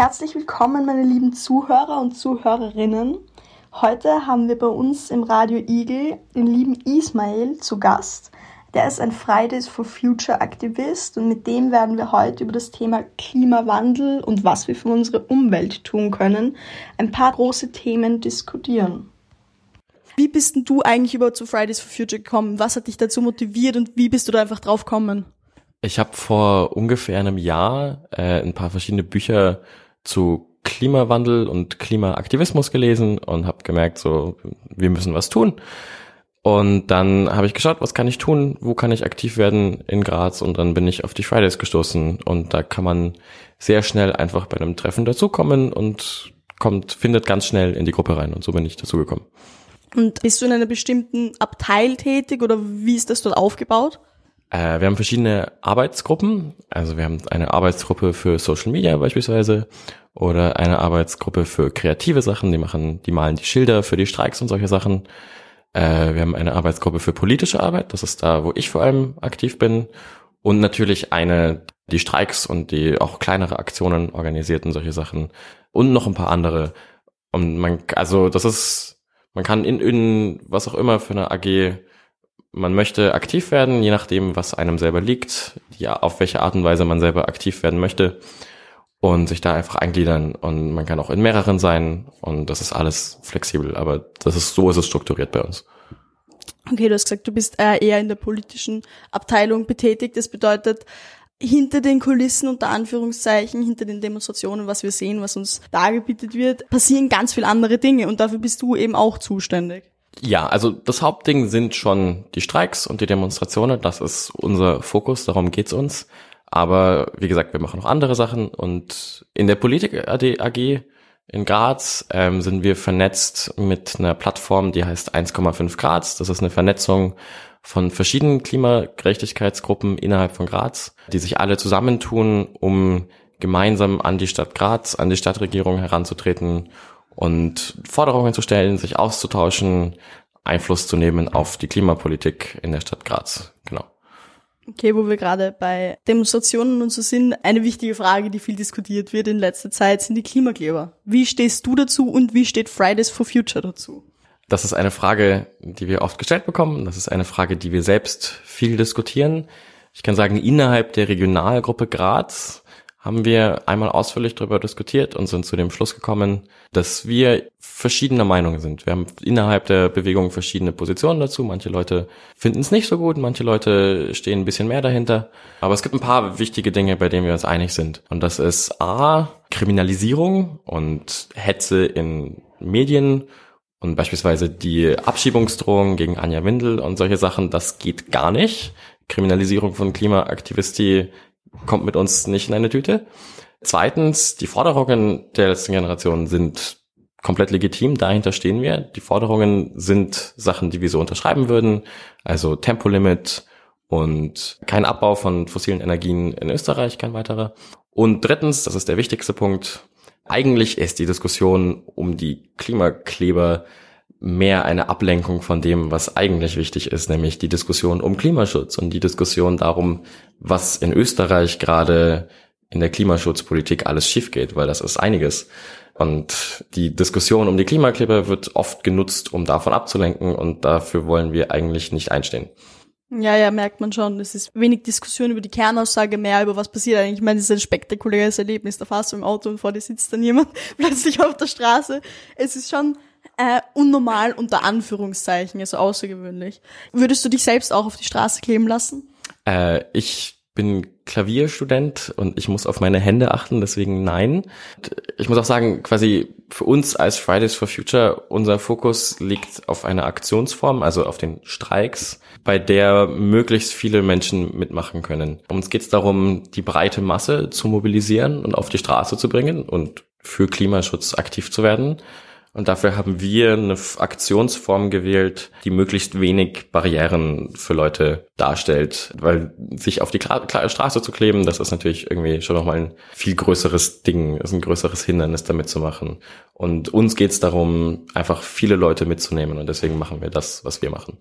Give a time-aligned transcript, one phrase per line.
[0.00, 3.18] Herzlich willkommen, meine lieben Zuhörer und Zuhörerinnen.
[3.70, 8.30] Heute haben wir bei uns im Radio Eagle den lieben Ismail zu Gast.
[8.72, 12.70] Der ist ein Fridays for Future Aktivist und mit dem werden wir heute über das
[12.70, 16.56] Thema Klimawandel und was wir für unsere Umwelt tun können,
[16.96, 19.12] ein paar große Themen diskutieren.
[20.16, 22.58] Wie bist denn du eigentlich über zu Fridays for Future gekommen?
[22.58, 25.26] Was hat dich dazu motiviert und wie bist du da einfach drauf gekommen?
[25.82, 29.60] Ich habe vor ungefähr einem Jahr äh, ein paar verschiedene Bücher
[30.04, 34.36] zu Klimawandel und Klimaaktivismus gelesen und habe gemerkt, so
[34.68, 35.60] wir müssen was tun.
[36.42, 40.02] Und dann habe ich geschaut, was kann ich tun, wo kann ich aktiv werden in
[40.02, 43.12] Graz und dann bin ich auf die Fridays gestoßen und da kann man
[43.58, 48.16] sehr schnell einfach bei einem Treffen dazukommen und kommt, findet ganz schnell in die Gruppe
[48.16, 49.24] rein und so bin ich dazugekommen.
[49.94, 54.00] Und bist du in einer bestimmten Abteil tätig oder wie ist das dort aufgebaut?
[54.50, 56.54] Äh, wir haben verschiedene Arbeitsgruppen.
[56.68, 59.68] Also wir haben eine Arbeitsgruppe für Social Media beispielsweise
[60.14, 62.52] oder eine Arbeitsgruppe für kreative Sachen.
[62.52, 65.08] Die machen, die malen die Schilder für die Streiks und solche Sachen.
[65.72, 67.92] Äh, wir haben eine Arbeitsgruppe für politische Arbeit.
[67.92, 69.86] Das ist da, wo ich vor allem aktiv bin.
[70.42, 75.30] Und natürlich eine, die Streiks und die auch kleinere Aktionen organisiert und solche Sachen.
[75.70, 76.72] Und noch ein paar andere.
[77.30, 79.00] Und man, also das ist,
[79.34, 81.78] man kann in, in was auch immer für eine AG
[82.52, 86.64] man möchte aktiv werden, je nachdem, was einem selber liegt, ja, auf welche Art und
[86.64, 88.20] Weise man selber aktiv werden möchte
[89.00, 92.72] und sich da einfach eingliedern und man kann auch in mehreren sein und das ist
[92.72, 95.64] alles flexibel, aber das ist so ist es strukturiert bei uns.
[96.70, 100.16] Okay, du hast gesagt, du bist äh, eher in der politischen Abteilung betätigt.
[100.16, 100.84] Das bedeutet,
[101.42, 106.68] hinter den Kulissen unter Anführungszeichen, hinter den Demonstrationen, was wir sehen, was uns dargebietet wird,
[106.68, 109.90] passieren ganz viele andere Dinge und dafür bist du eben auch zuständig.
[110.20, 113.80] Ja, also das Hauptding sind schon die Streiks und die Demonstrationen.
[113.80, 116.08] Das ist unser Fokus, darum geht's uns.
[116.46, 120.82] Aber wie gesagt, wir machen noch andere Sachen und in der Politik AG
[121.32, 126.16] in Graz ähm, sind wir vernetzt mit einer Plattform, die heißt 1,5 Graz.
[126.16, 127.14] Das ist eine Vernetzung
[127.62, 133.06] von verschiedenen Klimagerechtigkeitsgruppen innerhalb von Graz, die sich alle zusammentun, um
[133.38, 136.70] gemeinsam an die Stadt Graz, an die Stadtregierung heranzutreten
[137.14, 139.96] und Forderungen zu stellen, sich auszutauschen,
[140.44, 143.52] Einfluss zu nehmen auf die Klimapolitik in der Stadt Graz.
[143.68, 143.84] Genau.
[144.68, 149.12] Okay, wo wir gerade bei Demonstrationen und so sind, eine wichtige Frage, die viel diskutiert
[149.12, 150.92] wird in letzter Zeit, sind die Klimakleber.
[151.04, 154.04] Wie stehst du dazu und wie steht Fridays for Future dazu?
[154.48, 156.84] Das ist eine Frage, die wir oft gestellt bekommen.
[156.84, 159.46] Das ist eine Frage, die wir selbst viel diskutieren.
[159.92, 162.62] Ich kann sagen, innerhalb der Regionalgruppe Graz
[163.00, 168.26] haben wir einmal ausführlich darüber diskutiert und sind zu dem Schluss gekommen, dass wir verschiedener
[168.26, 168.84] Meinung sind.
[168.84, 171.42] Wir haben innerhalb der Bewegung verschiedene Positionen dazu.
[171.42, 175.30] Manche Leute finden es nicht so gut, manche Leute stehen ein bisschen mehr dahinter.
[175.62, 178.02] Aber es gibt ein paar wichtige Dinge, bei denen wir uns einig sind.
[178.10, 183.24] Und das ist A, Kriminalisierung und Hetze in Medien
[183.78, 188.74] und beispielsweise die Abschiebungsdrohung gegen Anja Windel und solche Sachen, das geht gar nicht.
[189.08, 191.08] Kriminalisierung von Klimaaktivisti
[191.66, 193.06] kommt mit uns nicht in eine Tüte.
[193.62, 196.78] Zweitens, die Forderungen der letzten Generation sind
[197.22, 198.78] komplett legitim, dahinter stehen wir.
[198.78, 201.82] Die Forderungen sind Sachen, die wir so unterschreiben würden,
[202.24, 203.44] also Tempolimit
[203.88, 207.54] und kein Abbau von fossilen Energien in Österreich, kein weiterer.
[207.90, 209.84] Und drittens, das ist der wichtigste Punkt,
[210.24, 213.64] eigentlich ist die Diskussion um die Klimakleber
[214.20, 218.90] mehr eine Ablenkung von dem, was eigentlich wichtig ist, nämlich die Diskussion um Klimaschutz und
[218.90, 220.04] die Diskussion darum,
[220.38, 222.28] was in Österreich gerade
[222.68, 225.48] in der Klimaschutzpolitik alles schief geht, weil das ist einiges.
[225.94, 231.32] Und die Diskussion um die Klimakleber wird oft genutzt, um davon abzulenken und dafür wollen
[231.32, 232.48] wir eigentlich nicht einstehen.
[233.10, 234.20] Ja, ja, merkt man schon.
[234.20, 237.18] Es ist wenig Diskussion über die Kernaussage, mehr über was passiert eigentlich.
[237.18, 238.78] Ich meine, es ist ein spektakuläres Erlebnis.
[238.78, 242.02] Da fahrst du im Auto und vor dir sitzt dann jemand plötzlich auf der Straße.
[242.36, 242.96] Es ist schon
[243.40, 246.60] äh, unnormal unter Anführungszeichen, also außergewöhnlich.
[246.92, 249.08] Würdest du dich selbst auch auf die Straße kleben lassen?
[249.46, 254.42] Äh, ich bin Klavierstudent und ich muss auf meine Hände achten, deswegen nein.
[255.16, 259.86] Ich muss auch sagen, quasi für uns als Fridays for Future, unser Fokus liegt auf
[259.86, 265.40] einer Aktionsform, also auf den Streiks, bei der möglichst viele Menschen mitmachen können.
[265.50, 269.62] Uns geht es darum, die breite Masse zu mobilisieren und auf die Straße zu bringen
[269.62, 271.96] und für Klimaschutz aktiv zu werden.
[272.52, 279.14] Und dafür haben wir eine Aktionsform gewählt, die möglichst wenig Barrieren für Leute darstellt.
[279.18, 282.94] Weil sich auf die Kla Straße zu kleben, das ist natürlich irgendwie schon nochmal ein
[283.12, 286.18] viel größeres Ding, ist ein größeres Hindernis damit zu machen.
[286.52, 289.58] Und uns geht es darum, einfach viele Leute mitzunehmen.
[289.58, 291.18] Und deswegen machen wir das, was wir machen.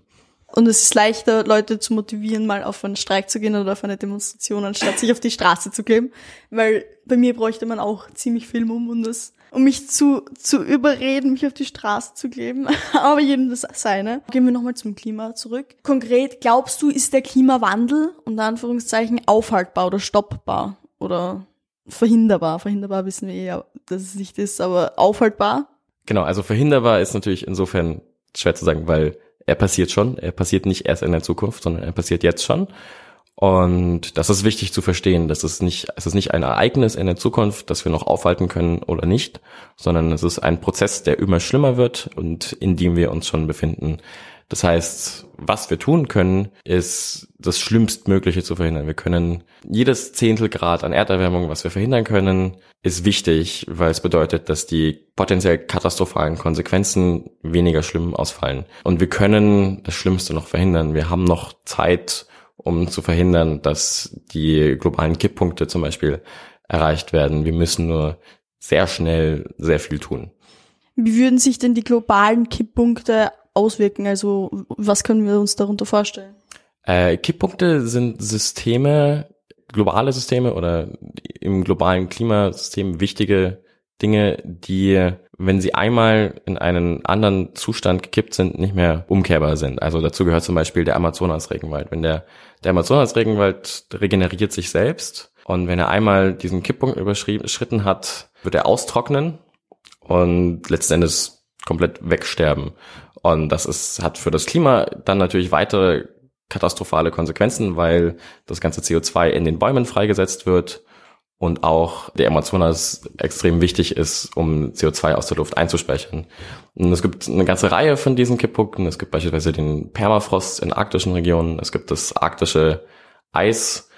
[0.51, 3.83] Und es ist leichter, Leute zu motivieren, mal auf einen Streik zu gehen oder auf
[3.83, 6.11] eine Demonstration, anstatt sich auf die Straße zu kleben.
[6.49, 10.63] Weil bei mir bräuchte man auch ziemlich viel Mumm, um das, um mich zu, zu
[10.63, 12.67] überreden, mich auf die Straße zu kleben.
[12.93, 14.21] Aber jedem das seine.
[14.31, 15.75] Gehen wir nochmal zum Klima zurück.
[15.83, 20.77] Konkret, glaubst du, ist der Klimawandel, unter Anführungszeichen, aufhaltbar oder stoppbar?
[20.99, 21.45] Oder
[21.87, 22.59] verhinderbar?
[22.59, 25.69] Verhinderbar wissen wir eh, dass es nicht ist, aber aufhaltbar?
[26.05, 28.01] Genau, also verhinderbar ist natürlich insofern
[28.35, 30.17] schwer zu sagen, weil er passiert schon.
[30.17, 32.67] Er passiert nicht erst in der Zukunft, sondern er passiert jetzt schon.
[33.41, 35.29] Und das ist wichtig zu verstehen.
[35.29, 38.49] Das ist nicht, es ist nicht ein Ereignis in der Zukunft, das wir noch aufhalten
[38.49, 39.39] können oder nicht,
[39.77, 43.47] sondern es ist ein Prozess, der immer schlimmer wird und in dem wir uns schon
[43.47, 43.99] befinden.
[44.49, 48.87] Das heißt, was wir tun können, ist das Schlimmstmögliche zu verhindern.
[48.87, 54.49] Wir können jedes Zehntelgrad an Erderwärmung, was wir verhindern können, ist wichtig, weil es bedeutet,
[54.49, 58.65] dass die potenziell katastrophalen Konsequenzen weniger schlimm ausfallen.
[58.83, 60.93] Und wir können das Schlimmste noch verhindern.
[60.93, 62.25] Wir haben noch Zeit,
[62.63, 66.21] um zu verhindern, dass die globalen Kipppunkte zum Beispiel
[66.67, 67.45] erreicht werden.
[67.45, 68.19] Wir müssen nur
[68.59, 70.31] sehr schnell sehr viel tun.
[70.95, 74.05] Wie würden sich denn die globalen Kipppunkte auswirken?
[74.05, 76.35] Also was können wir uns darunter vorstellen?
[76.83, 79.29] Äh, Kipppunkte sind Systeme,
[79.71, 80.89] globale Systeme oder
[81.39, 83.63] im globalen Klimasystem wichtige
[84.01, 89.81] Dinge, die, wenn sie einmal in einen anderen Zustand gekippt sind, nicht mehr umkehrbar sind.
[89.81, 91.91] Also dazu gehört zum Beispiel der Amazonas-Regenwald.
[91.91, 92.25] Wenn der,
[92.63, 98.65] der Amazonas-Regenwald regeneriert sich selbst und wenn er einmal diesen Kipppunkt überschritten hat, wird er
[98.65, 99.39] austrocknen
[99.99, 102.71] und letzten Endes komplett wegsterben.
[103.21, 106.05] Und das ist, hat für das Klima dann natürlich weitere
[106.47, 108.17] katastrophale Konsequenzen, weil
[108.47, 110.83] das ganze CO2 in den Bäumen freigesetzt wird
[111.39, 116.27] und auch der Amazonas extrem wichtig ist, um CO2 aus der Luft einzuspeichern.
[116.75, 118.85] Und es gibt eine ganze Reihe von diesen Kipppunkten.
[118.85, 121.57] Es gibt beispielsweise den Permafrost in arktischen Regionen.
[121.59, 122.83] Es gibt das arktische
[123.31, 123.89] Eis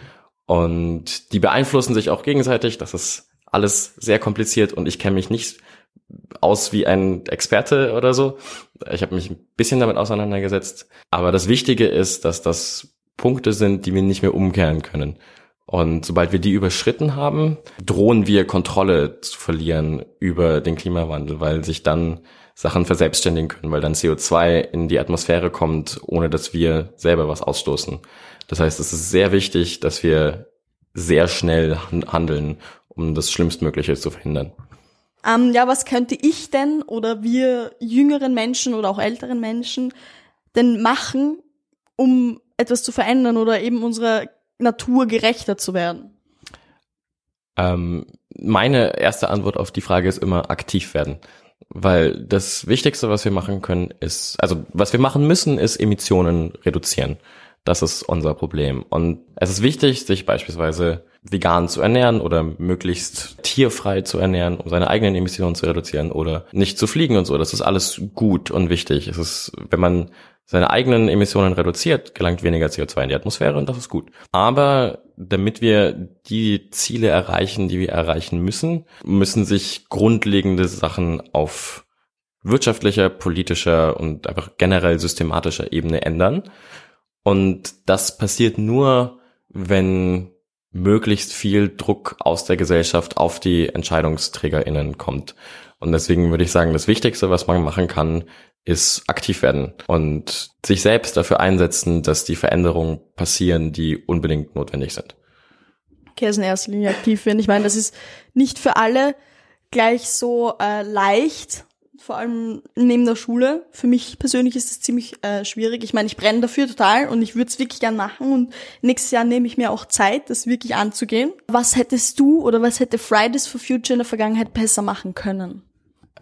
[0.45, 2.77] und die beeinflussen sich auch gegenseitig.
[2.77, 5.57] Das ist alles sehr kompliziert und ich kenne mich nicht
[6.41, 8.37] aus wie ein Experte oder so.
[8.91, 10.87] Ich habe mich ein bisschen damit auseinandergesetzt.
[11.09, 15.17] Aber das Wichtige ist, dass das Punkte sind, die wir nicht mehr umkehren können.
[15.71, 21.63] Und sobald wir die überschritten haben, drohen wir Kontrolle zu verlieren über den Klimawandel, weil
[21.63, 22.19] sich dann
[22.55, 27.41] Sachen verselbstständigen können, weil dann CO2 in die Atmosphäre kommt, ohne dass wir selber was
[27.41, 27.99] ausstoßen.
[28.49, 30.47] Das heißt, es ist sehr wichtig, dass wir
[30.93, 32.57] sehr schnell handeln,
[32.89, 34.51] um das Schlimmstmögliche zu verhindern.
[35.25, 39.93] Ähm, ja, was könnte ich denn oder wir jüngeren Menschen oder auch älteren Menschen
[40.53, 41.41] denn machen,
[41.95, 44.25] um etwas zu verändern oder eben unserer
[44.61, 46.11] Natur gerechter zu werden?
[47.57, 48.05] Ähm,
[48.39, 51.17] meine erste Antwort auf die Frage ist immer aktiv werden.
[51.69, 56.53] Weil das Wichtigste, was wir machen können, ist, also was wir machen müssen, ist Emissionen
[56.65, 57.17] reduzieren.
[57.63, 58.83] Das ist unser Problem.
[58.89, 64.69] Und es ist wichtig, sich beispielsweise vegan zu ernähren oder möglichst tierfrei zu ernähren, um
[64.69, 67.37] seine eigenen Emissionen zu reduzieren oder nicht zu fliegen und so.
[67.37, 69.07] Das ist alles gut und wichtig.
[69.07, 70.09] Es ist, wenn man
[70.45, 74.11] seine eigenen Emissionen reduziert, gelangt weniger CO2 in die Atmosphäre und das ist gut.
[74.31, 81.85] Aber damit wir die Ziele erreichen, die wir erreichen müssen, müssen sich grundlegende Sachen auf
[82.43, 86.43] wirtschaftlicher, politischer und einfach generell systematischer Ebene ändern.
[87.23, 90.31] Und das passiert nur, wenn
[90.71, 95.35] möglichst viel Druck aus der Gesellschaft auf die EntscheidungsträgerInnen kommt.
[95.81, 98.23] Und deswegen würde ich sagen, das Wichtigste, was man machen kann,
[98.63, 104.93] ist aktiv werden und sich selbst dafür einsetzen, dass die Veränderungen passieren, die unbedingt notwendig
[104.93, 105.15] sind.
[106.11, 107.39] Okay, also in erster Linie aktiv werden.
[107.39, 107.95] Ich meine, das ist
[108.35, 109.15] nicht für alle
[109.71, 111.65] gleich so äh, leicht,
[111.97, 113.65] vor allem neben der Schule.
[113.71, 115.83] Für mich persönlich ist es ziemlich äh, schwierig.
[115.83, 119.09] Ich meine, ich brenne dafür total und ich würde es wirklich gern machen und nächstes
[119.09, 121.33] Jahr nehme ich mir auch Zeit, das wirklich anzugehen.
[121.47, 125.63] Was hättest du oder was hätte Fridays for Future in der Vergangenheit besser machen können?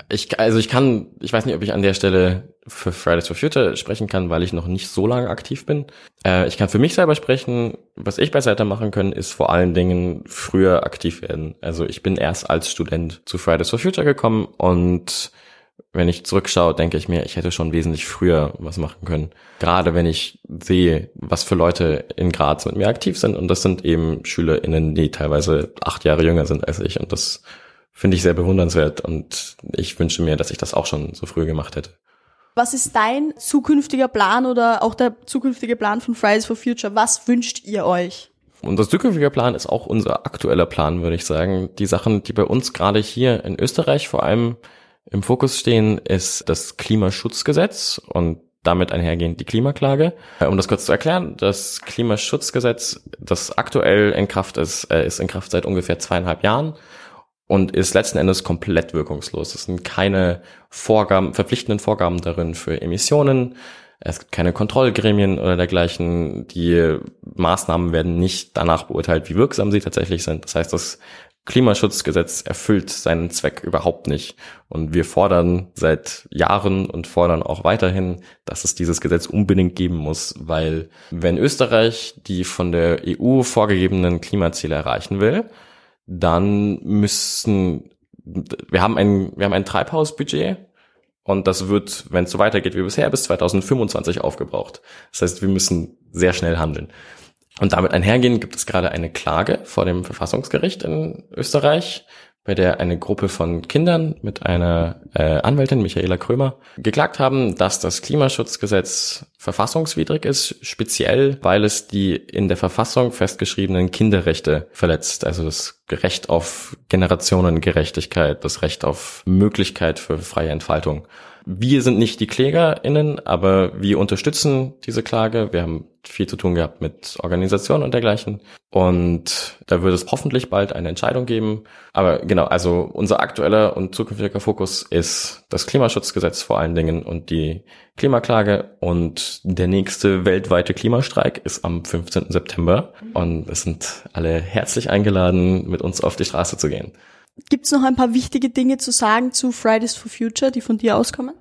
[0.07, 3.35] Ich, also ich kann, ich weiß nicht, ob ich an der Stelle für Fridays for
[3.35, 5.85] Future sprechen kann, weil ich noch nicht so lange aktiv bin.
[6.25, 7.77] Äh, ich kann für mich selber sprechen.
[7.95, 11.55] Was ich besser hätte machen können, ist vor allen Dingen früher aktiv werden.
[11.61, 15.31] Also ich bin erst als Student zu Fridays for Future gekommen und
[15.91, 19.31] wenn ich zurückschaue, denke ich mir, ich hätte schon wesentlich früher was machen können.
[19.59, 23.35] Gerade wenn ich sehe, was für Leute in Graz mit mir aktiv sind.
[23.35, 26.99] Und das sind eben SchülerInnen, die teilweise acht Jahre jünger sind als ich.
[26.99, 27.41] Und das
[27.99, 29.01] finde ich sehr bewundernswert.
[29.01, 31.91] Und ich wünsche mir, dass ich das auch schon so früh gemacht hätte.
[32.55, 36.95] Was ist dein zukünftiger Plan oder auch der zukünftige Plan von Fridays for Future?
[36.95, 38.31] Was wünscht ihr euch?
[38.61, 41.69] Unser zukünftiger Plan ist auch unser aktueller Plan, würde ich sagen.
[41.77, 44.55] Die Sachen, die bei uns gerade hier in Österreich vor allem
[45.11, 50.13] im Fokus stehen ist das Klimaschutzgesetz und damit einhergehend die Klimaklage.
[50.39, 55.19] Äh, um das kurz zu erklären, das Klimaschutzgesetz, das aktuell in Kraft ist, äh, ist
[55.19, 56.75] in Kraft seit ungefähr zweieinhalb Jahren
[57.49, 59.55] und ist letzten Endes komplett wirkungslos.
[59.55, 63.55] Es sind keine Vorgaben, verpflichtenden Vorgaben darin für Emissionen.
[63.99, 66.47] Es gibt keine Kontrollgremien oder dergleichen.
[66.47, 70.45] Die Maßnahmen werden nicht danach beurteilt, wie wirksam sie tatsächlich sind.
[70.45, 70.99] Das heißt, das
[71.45, 74.35] Klimaschutzgesetz erfüllt seinen Zweck überhaupt nicht.
[74.67, 79.95] Und wir fordern seit Jahren und fordern auch weiterhin, dass es dieses Gesetz unbedingt geben
[79.95, 85.49] muss, weil wenn Österreich die von der EU vorgegebenen Klimaziele erreichen will,
[86.09, 87.91] dann müssen
[88.25, 90.57] wir haben ein wir haben ein Treibhausbudget
[91.23, 94.81] und das wird, wenn es so weitergeht wie bisher, bis 2025 aufgebraucht.
[95.11, 96.91] Das heißt, wir müssen sehr schnell handeln.
[97.59, 102.05] Und damit einhergehend gibt es gerade eine Klage vor dem Verfassungsgericht in Österreich,
[102.49, 107.79] bei der eine Gruppe von Kindern mit einer äh, Anwältin, Michaela Krömer, geklagt haben, dass
[107.79, 115.43] das Klimaschutzgesetz verfassungswidrig ist, speziell weil es die in der Verfassung festgeschriebenen Kinderrechte verletzt, also
[115.43, 121.07] das Recht auf Generationengerechtigkeit, das Recht auf Möglichkeit für freie Entfaltung.
[121.51, 125.51] Wir sind nicht die KlägerInnen, aber wir unterstützen diese Klage.
[125.51, 128.39] Wir haben viel zu tun gehabt mit Organisationen und dergleichen.
[128.69, 131.63] Und da wird es hoffentlich bald eine Entscheidung geben.
[131.91, 137.31] Aber genau, also unser aktueller und zukünftiger Fokus ist das Klimaschutzgesetz vor allen Dingen und
[137.31, 137.63] die
[137.97, 138.77] Klimaklage.
[138.79, 142.27] Und der nächste weltweite Klimastreik ist am 15.
[142.29, 142.93] September.
[143.15, 146.91] Und es sind alle herzlich eingeladen, mit uns auf die Straße zu gehen.
[147.49, 150.77] Gibt es noch ein paar wichtige Dinge zu sagen zu Fridays for Future, die von
[150.77, 151.33] dir auskommen?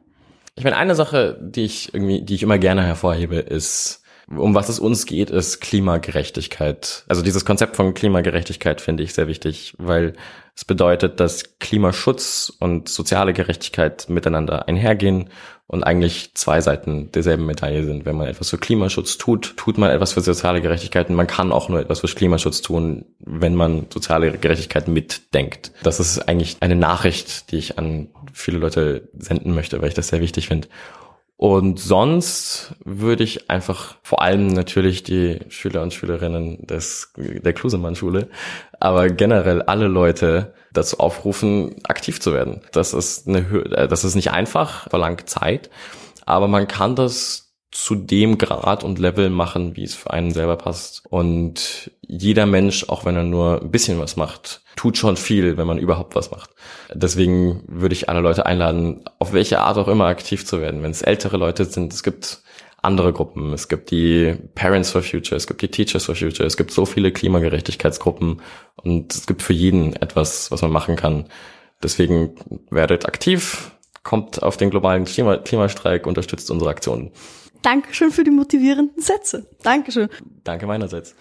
[0.58, 4.68] Ich meine, eine Sache, die ich irgendwie, die ich immer gerne hervorhebe, ist, um was
[4.68, 7.04] es uns geht, ist Klimagerechtigkeit.
[7.08, 10.14] Also dieses Konzept von Klimagerechtigkeit finde ich sehr wichtig, weil
[10.54, 15.30] es bedeutet, dass Klimaschutz und soziale Gerechtigkeit miteinander einhergehen
[15.68, 18.06] und eigentlich zwei Seiten derselben Medaille sind.
[18.06, 21.52] Wenn man etwas für Klimaschutz tut, tut man etwas für soziale Gerechtigkeit und man kann
[21.52, 25.72] auch nur etwas für Klimaschutz tun, wenn man soziale Gerechtigkeit mitdenkt.
[25.82, 30.08] Das ist eigentlich eine Nachricht, die ich an viele Leute senden möchte, weil ich das
[30.08, 30.68] sehr wichtig finde.
[31.38, 38.26] Und sonst würde ich einfach vor allem natürlich die Schüler und Schülerinnen des, der Klusemann-Schule,
[38.80, 42.62] aber generell alle Leute dazu aufrufen, aktiv zu werden.
[42.72, 43.38] Das ist eine,
[43.70, 45.70] äh, das ist nicht einfach, verlangt Zeit,
[46.26, 50.56] aber man kann das zu dem Grad und Level machen, wie es für einen selber
[50.56, 51.02] passt.
[51.10, 55.66] Und jeder Mensch, auch wenn er nur ein bisschen was macht, tut schon viel, wenn
[55.66, 56.50] man überhaupt was macht.
[56.94, 60.82] Deswegen würde ich alle Leute einladen, auf welche Art auch immer aktiv zu werden.
[60.82, 62.42] Wenn es ältere Leute sind, es gibt
[62.80, 63.52] andere Gruppen.
[63.52, 66.86] Es gibt die Parents for Future, es gibt die Teachers for Future, es gibt so
[66.86, 68.40] viele Klimagerechtigkeitsgruppen
[68.76, 71.26] und es gibt für jeden etwas, was man machen kann.
[71.82, 72.34] Deswegen
[72.70, 73.72] werdet aktiv,
[74.04, 77.12] kommt auf den globalen Klima Klimastreik, unterstützt unsere Aktionen.
[77.62, 79.46] Dankeschön für die motivierenden Sätze.
[79.62, 80.08] Dankeschön.
[80.44, 81.14] Danke meinerseits.